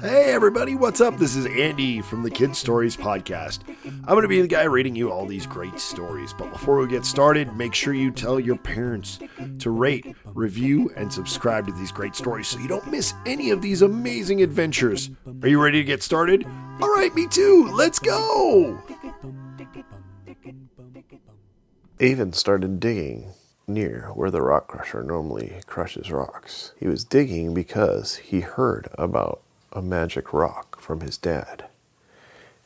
[0.00, 1.18] Hey everybody, what's up?
[1.18, 3.60] This is Andy from the Kid Stories Podcast.
[3.84, 6.32] I'm going to be the guy reading you all these great stories.
[6.32, 9.18] But before we get started, make sure you tell your parents
[9.60, 13.62] to rate, review, and subscribe to these great stories so you don't miss any of
[13.62, 15.10] these amazing adventures.
[15.42, 16.44] Are you ready to get started?
[16.80, 17.70] All right, me too.
[17.72, 18.82] Let's go.
[22.00, 23.32] Avin started digging
[23.66, 26.72] near where the rock crusher normally crushes rocks.
[26.78, 29.40] He was digging because he heard about
[29.74, 31.64] a magic rock from his dad.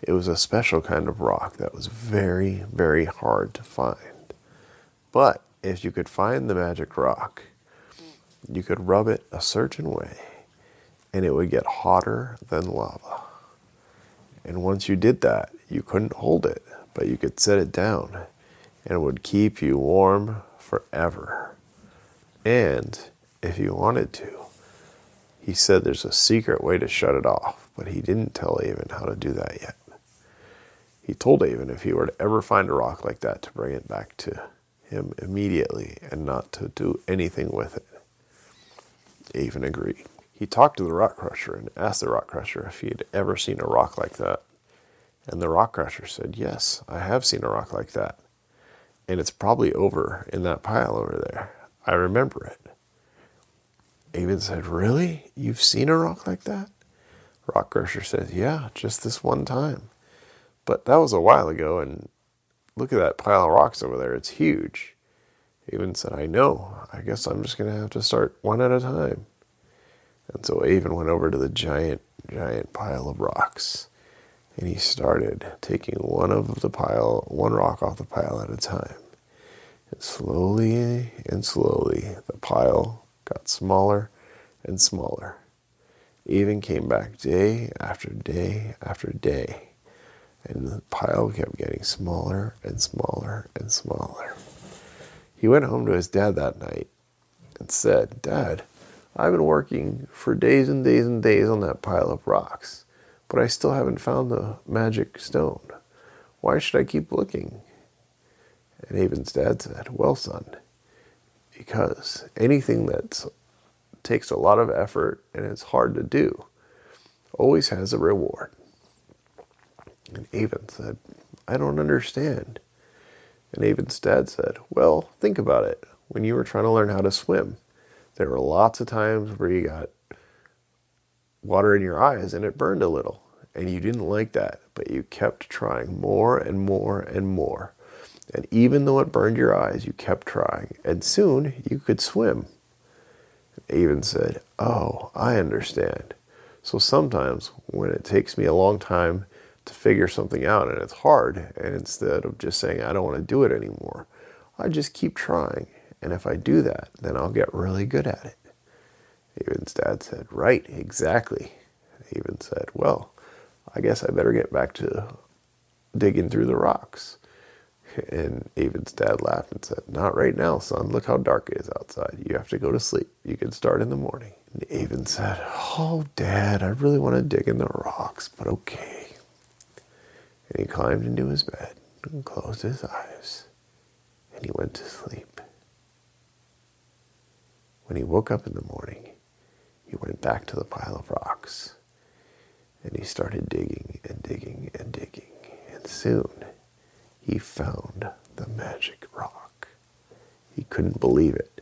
[0.02, 4.34] It was a special kind of rock that was very, very hard to find.
[5.10, 7.44] But if you could find the magic rock,
[8.48, 10.18] you could rub it a certain way
[11.12, 13.22] and it would get hotter than lava.
[14.44, 16.62] And once you did that, you couldn't hold it,
[16.94, 18.26] but you could set it down
[18.84, 21.56] and it would keep you warm forever.
[22.44, 22.98] And
[23.42, 24.37] if you wanted to,
[25.48, 28.90] he said there's a secret way to shut it off, but he didn't tell Avin
[28.90, 29.76] how to do that yet.
[31.00, 33.74] He told Avin if he were to ever find a rock like that to bring
[33.74, 34.42] it back to
[34.82, 37.86] him immediately and not to do anything with it.
[39.34, 40.04] Avin agreed.
[40.34, 43.38] He talked to the rock crusher and asked the rock crusher if he had ever
[43.38, 44.42] seen a rock like that.
[45.26, 48.18] And the rock crusher said, Yes, I have seen a rock like that
[49.08, 51.54] and it's probably over in that pile over there.
[51.86, 52.70] I remember it.
[54.14, 55.30] Avin said, Really?
[55.34, 56.70] You've seen a rock like that?
[57.54, 59.90] Rock Crusher said, Yeah, just this one time.
[60.64, 62.08] But that was a while ago, and
[62.76, 64.14] look at that pile of rocks over there.
[64.14, 64.94] It's huge.
[65.72, 66.74] Avin said, I know.
[66.92, 69.26] I guess I'm just going to have to start one at a time.
[70.32, 72.00] And so Avin went over to the giant,
[72.30, 73.88] giant pile of rocks
[74.58, 78.56] and he started taking one of the pile, one rock off the pile at a
[78.56, 78.96] time.
[79.92, 84.10] And slowly and slowly, the pile got smaller
[84.64, 85.36] and smaller.
[86.28, 89.70] Avin came back day after day after day,
[90.44, 94.36] and the pile kept getting smaller and smaller and smaller.
[95.36, 96.88] He went home to his dad that night
[97.58, 98.62] and said, Dad,
[99.16, 102.84] I've been working for days and days and days on that pile of rocks
[103.28, 105.60] but I still haven't found the magic stone.
[106.40, 107.60] Why should I keep looking?
[108.88, 110.56] And Avin's dad said, Well, son,
[111.58, 113.26] because anything that
[114.04, 116.44] takes a lot of effort and it's hard to do
[117.34, 118.52] always has a reward.
[120.14, 120.98] And Avin said,
[121.48, 122.60] I don't understand.
[123.52, 125.82] And Avin's dad said, Well, think about it.
[126.06, 127.56] When you were trying to learn how to swim,
[128.14, 129.90] there were lots of times where you got
[131.42, 133.22] water in your eyes and it burned a little.
[133.54, 137.74] And you didn't like that, but you kept trying more and more and more.
[138.34, 140.76] And even though it burned your eyes, you kept trying.
[140.84, 142.46] And soon you could swim.
[143.70, 146.14] Avin said, Oh, I understand.
[146.62, 149.26] So sometimes when it takes me a long time
[149.64, 153.16] to figure something out and it's hard, and instead of just saying, I don't want
[153.16, 154.06] to do it anymore,
[154.58, 155.68] I just keep trying.
[156.02, 158.36] And if I do that, then I'll get really good at it.
[159.46, 161.52] Avin's dad said, Right, exactly.
[162.14, 163.12] Avin said, Well,
[163.74, 165.08] I guess I better get back to
[165.96, 167.18] digging through the rocks.
[168.08, 170.88] And Avin's dad laughed and said, Not right now, son.
[170.88, 172.24] Look how dark it is outside.
[172.26, 173.08] You have to go to sleep.
[173.24, 174.34] You can start in the morning.
[174.52, 179.08] And Avin said, Oh, Dad, I really want to dig in the rocks, but okay.
[180.50, 183.46] And he climbed into his bed and closed his eyes.
[184.34, 185.40] And he went to sleep.
[187.86, 189.10] When he woke up in the morning,
[189.84, 191.74] he went back to the pile of rocks.
[192.84, 195.32] And he started digging and digging and digging.
[195.72, 196.44] And soon
[197.28, 199.68] he found the magic rock.
[200.56, 201.60] He couldn't believe it.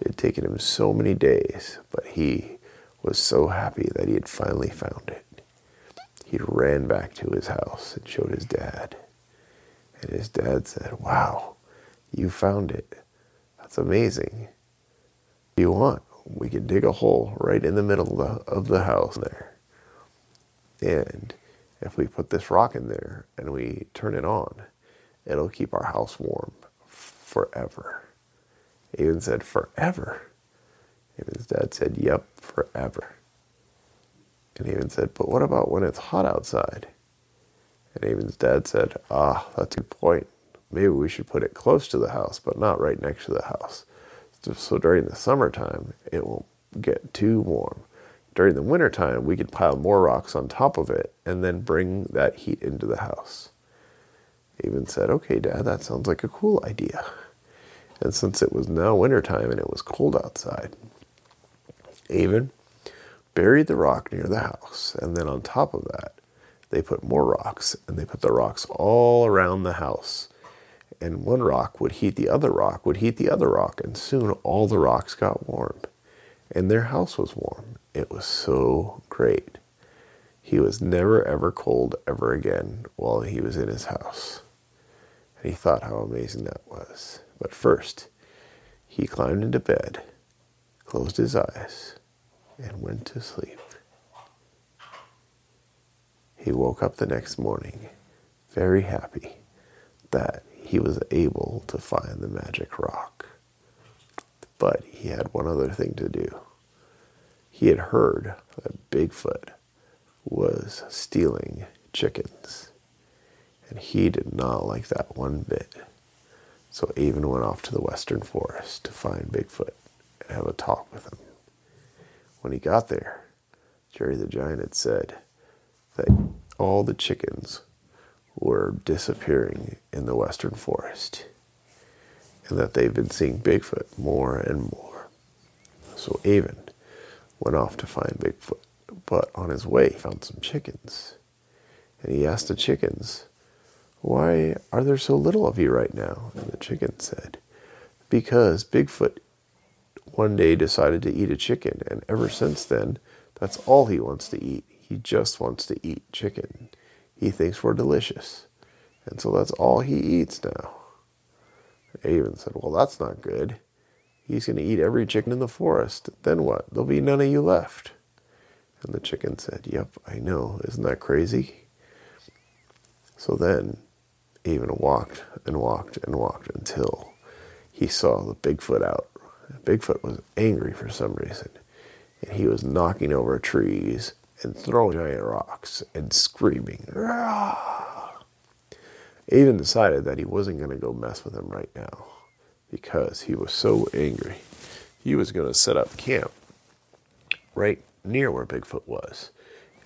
[0.00, 2.56] It had taken him so many days, but he
[3.02, 5.42] was so happy that he had finally found it.
[6.24, 8.96] He ran back to his house and showed his dad.
[10.00, 11.56] And his dad said, Wow,
[12.10, 12.98] you found it.
[13.58, 14.48] That's amazing.
[15.52, 18.68] If you want, we can dig a hole right in the middle of the, of
[18.68, 19.58] the house there.
[20.80, 21.34] And
[21.82, 24.62] if we put this rock in there and we turn it on,
[25.26, 26.52] it'll keep our house warm
[26.86, 28.02] forever.
[28.98, 30.22] Avin said, Forever?
[31.20, 33.14] Avin's dad said, Yep, forever.
[34.56, 36.88] And Avin said, But what about when it's hot outside?
[37.94, 40.26] And Avin's dad said, Ah, that's a good point.
[40.70, 43.44] Maybe we should put it close to the house, but not right next to the
[43.44, 43.84] house.
[44.42, 46.46] So during the summertime, it won't
[46.80, 47.84] get too warm
[48.34, 52.04] during the wintertime, we could pile more rocks on top of it and then bring
[52.04, 53.50] that heat into the house.
[54.62, 57.04] Avin said, Okay, Dad, that sounds like a cool idea.
[58.00, 60.76] And since it was now wintertime and it was cold outside,
[62.10, 62.50] Avin
[63.34, 66.12] buried the rock near the house, and then on top of that,
[66.70, 70.28] they put more rocks, and they put the rocks all around the house.
[71.00, 74.30] And one rock would heat the other rock, would heat the other rock, and soon
[74.42, 75.80] all the rocks got warm.
[76.50, 77.76] And their house was warm.
[77.94, 79.58] It was so great.
[80.42, 84.42] He was never ever cold ever again while he was in his house.
[85.44, 87.20] He thought how amazing that was.
[87.38, 88.08] But first,
[88.88, 90.02] he climbed into bed,
[90.86, 91.96] closed his eyes,
[92.58, 93.60] and went to sleep.
[96.34, 97.90] He woke up the next morning
[98.50, 99.36] very happy
[100.12, 103.26] that he was able to find the magic rock.
[104.58, 106.40] But he had one other thing to do.
[107.50, 109.50] He had heard that Bigfoot
[110.24, 112.70] was stealing chickens,
[113.74, 115.74] and he did not like that one bit.
[116.70, 119.70] So Avin went off to the western forest to find Bigfoot
[120.20, 121.18] and have a talk with him.
[122.40, 123.24] When he got there,
[123.92, 125.16] Jerry the Giant had said
[125.96, 126.06] that
[126.56, 127.62] all the chickens
[128.36, 131.26] were disappearing in the western forest
[132.48, 135.08] and that they've been seeing Bigfoot more and more.
[135.96, 136.58] So Avin
[137.40, 138.60] went off to find Bigfoot,
[139.06, 141.16] but on his way he found some chickens.
[142.02, 143.24] And he asked the chickens,
[144.04, 146.30] Why are there so little of you right now?
[146.34, 147.38] And the chicken said,
[148.10, 149.16] Because Bigfoot
[150.12, 152.98] one day decided to eat a chicken, and ever since then,
[153.40, 154.66] that's all he wants to eat.
[154.68, 156.68] He just wants to eat chicken.
[157.18, 158.44] He thinks we're delicious.
[159.06, 160.74] And so that's all he eats now.
[162.04, 163.56] Avin said, Well, that's not good.
[164.28, 166.10] He's going to eat every chicken in the forest.
[166.24, 166.68] Then what?
[166.70, 167.92] There'll be none of you left.
[168.82, 170.60] And the chicken said, Yep, I know.
[170.64, 171.62] Isn't that crazy?
[173.16, 173.78] So then
[174.44, 177.12] Avin walked and walked and walked until
[177.72, 179.08] he saw the Bigfoot out
[179.64, 181.48] Bigfoot was angry for some reason,
[182.22, 186.86] and he was knocking over trees and throwing giant rocks and screaming.
[189.32, 192.06] Avin decided that he wasn't going to go mess with him right now
[192.70, 194.36] because he was so angry.
[195.02, 196.30] He was going to set up camp
[197.54, 199.30] right near where Bigfoot was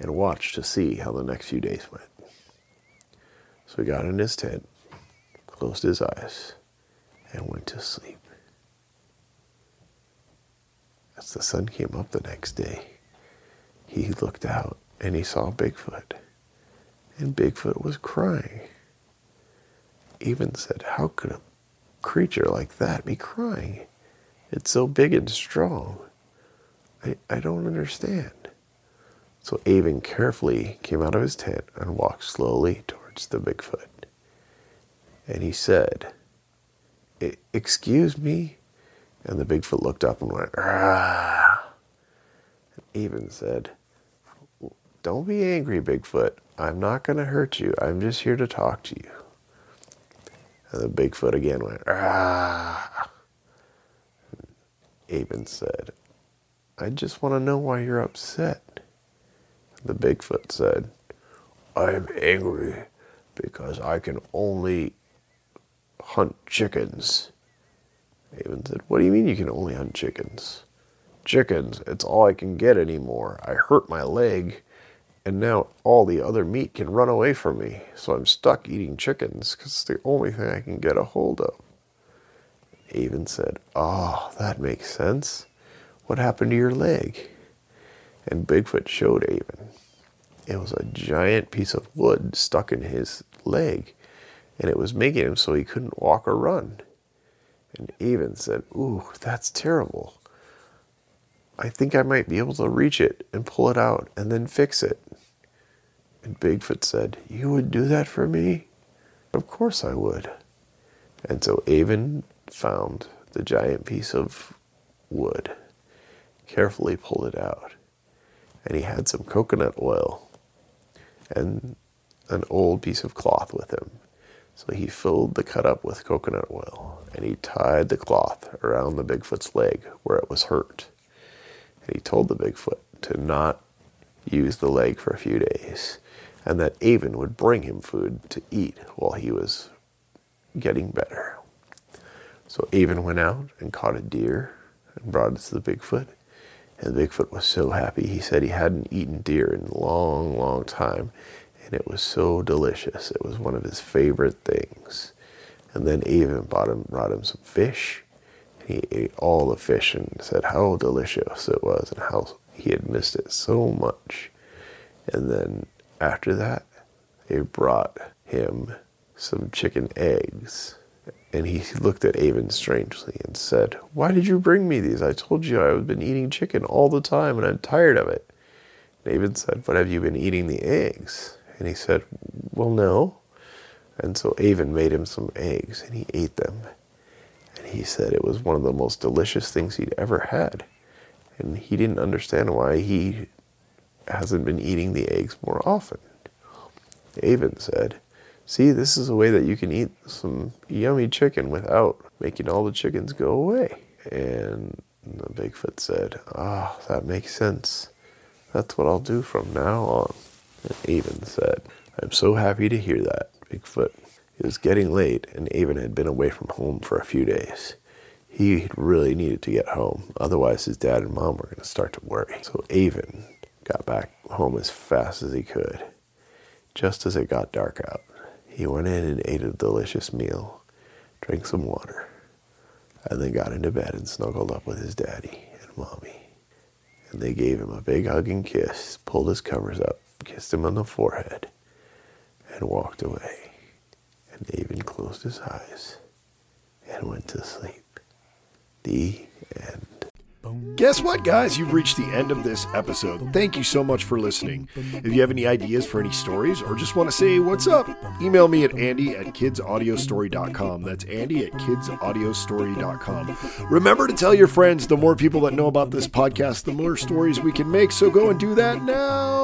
[0.00, 2.04] and watch to see how the next few days went.
[3.68, 4.66] So he got in his tent,
[5.46, 6.54] closed his eyes,
[7.32, 8.18] and went to sleep.
[11.18, 12.92] As the sun came up the next day,
[13.86, 16.14] he looked out and he saw Bigfoot.
[17.18, 18.62] And Bigfoot was crying.
[20.22, 21.40] Avin said, How could a
[22.00, 23.86] creature like that be crying?
[24.50, 25.98] It's so big and strong.
[27.04, 28.32] I, I don't understand.
[29.42, 32.82] So Avin carefully came out of his tent and walked slowly
[33.18, 33.88] towards the Bigfoot.
[35.26, 36.12] And he said,
[37.52, 38.58] Excuse me?
[39.24, 41.72] And the Bigfoot looked up and went, ah.
[42.76, 43.70] And Avin said,
[45.02, 46.34] Don't be angry, Bigfoot.
[46.56, 47.74] I'm not going to hurt you.
[47.80, 49.10] I'm just here to talk to you.
[50.70, 53.10] And the Bigfoot again went, ah.
[55.08, 55.90] Avin said,
[56.78, 58.80] I just want to know why you're upset.
[59.84, 60.90] The Bigfoot said,
[61.74, 62.84] I'm angry
[63.43, 64.94] because I can only
[66.02, 67.32] hunt chickens.
[68.35, 70.64] Avin said, What do you mean you can only hunt chickens?
[71.25, 73.38] Chickens, it's all I can get anymore.
[73.44, 74.62] I hurt my leg,
[75.25, 78.97] and now all the other meat can run away from me, so I'm stuck eating
[78.97, 81.54] chickens because it's the only thing I can get a hold of.
[82.95, 85.47] Avin said, Oh, that makes sense.
[86.07, 87.28] What happened to your leg?
[88.26, 89.68] And Bigfoot showed Avin.
[90.47, 93.95] It was a giant piece of wood stuck in his leg,
[94.59, 96.80] and it was making him so he couldn't walk or run.
[97.76, 100.21] And Avin said, Ooh, that's terrible.
[101.59, 104.47] I think I might be able to reach it and pull it out and then
[104.47, 105.00] fix it.
[106.23, 108.66] And Bigfoot said, You would do that for me?
[109.33, 110.30] Of course I would.
[111.25, 114.54] And so Avin found the giant piece of
[115.11, 115.52] wood,
[116.47, 117.73] carefully pulled it out,
[118.64, 120.28] and he had some coconut oil
[121.30, 121.76] and
[122.28, 123.90] an old piece of cloth with him.
[124.54, 128.97] So he filled the cut up with coconut oil and he tied the cloth around
[128.97, 130.88] the Bigfoot's leg where it was hurt.
[131.87, 133.62] And he told the Bigfoot to not
[134.28, 135.99] use the leg for a few days
[136.44, 139.70] and that Avin would bring him food to eat while he was
[140.58, 141.38] getting better.
[142.49, 144.56] So Avin went out and caught a deer
[144.97, 146.08] and brought it to the Bigfoot.
[146.80, 148.06] And the Bigfoot was so happy.
[148.06, 151.12] He said he hadn't eaten deer in a long, long time
[151.68, 153.10] and it was so delicious.
[153.10, 155.12] It was one of his favorite things.
[155.75, 158.04] And then Avin brought him, brought him some fish.
[158.66, 162.88] He ate all the fish and said how delicious it was and how he had
[162.88, 164.30] missed it so much.
[165.12, 165.66] And then
[166.00, 166.64] after that,
[167.26, 168.75] they brought him
[169.14, 170.76] some chicken eggs.
[171.34, 175.02] And he looked at Avin strangely and said, Why did you bring me these?
[175.02, 178.30] I told you I've been eating chicken all the time and I'm tired of it.
[179.04, 181.38] And Avin said, But have you been eating the eggs?
[181.58, 182.04] And he said,
[182.52, 183.18] Well, no.
[183.98, 186.62] And so Avin made him some eggs and he ate them.
[187.56, 190.64] And he said it was one of the most delicious things he'd ever had.
[191.38, 193.26] And he didn't understand why he
[194.06, 195.98] hasn't been eating the eggs more often.
[197.22, 198.00] Avin said,
[198.46, 202.64] See, this is a way that you can eat some yummy chicken without making all
[202.64, 203.82] the chickens go away.
[204.10, 207.90] And the Bigfoot said, Ah, oh, that makes sense.
[208.52, 210.14] That's what I'll do from now on.
[210.88, 211.62] Avin said,
[212.02, 213.92] I'm so happy to hear that, Bigfoot.
[214.38, 217.75] It was getting late, and Avin had been away from home for a few days.
[218.28, 221.92] He really needed to get home, otherwise, his dad and mom were going to start
[221.94, 222.37] to worry.
[222.42, 223.25] So Avon
[223.64, 225.82] got back home as fast as he could.
[226.75, 228.02] Just as it got dark out,
[228.46, 230.62] he went in and ate a delicious meal,
[231.20, 232.08] drank some water,
[233.10, 236.28] and then got into bed and snuggled up with his daddy and mommy.
[237.10, 240.64] And they gave him a big hug and kiss, pulled his covers up, kissed him
[240.64, 241.48] on the forehead,
[242.52, 243.52] and walked away.
[244.32, 245.98] And Avin closed his eyes
[246.88, 248.00] and went to sleep.
[248.82, 249.87] The end.
[250.76, 251.58] Guess what, guys?
[251.58, 253.34] You've reached the end of this episode.
[253.34, 254.66] Thank you so much for listening.
[254.76, 257.87] If you have any ideas for any stories or just want to say what's up,
[258.22, 260.84] email me at andy at kidsaudiostory.com.
[260.84, 263.66] That's andy at kidsaudiostory.com.
[263.68, 266.96] Remember to tell your friends the more people that know about this podcast, the more
[266.96, 267.92] stories we can make.
[267.92, 269.38] So go and do that now.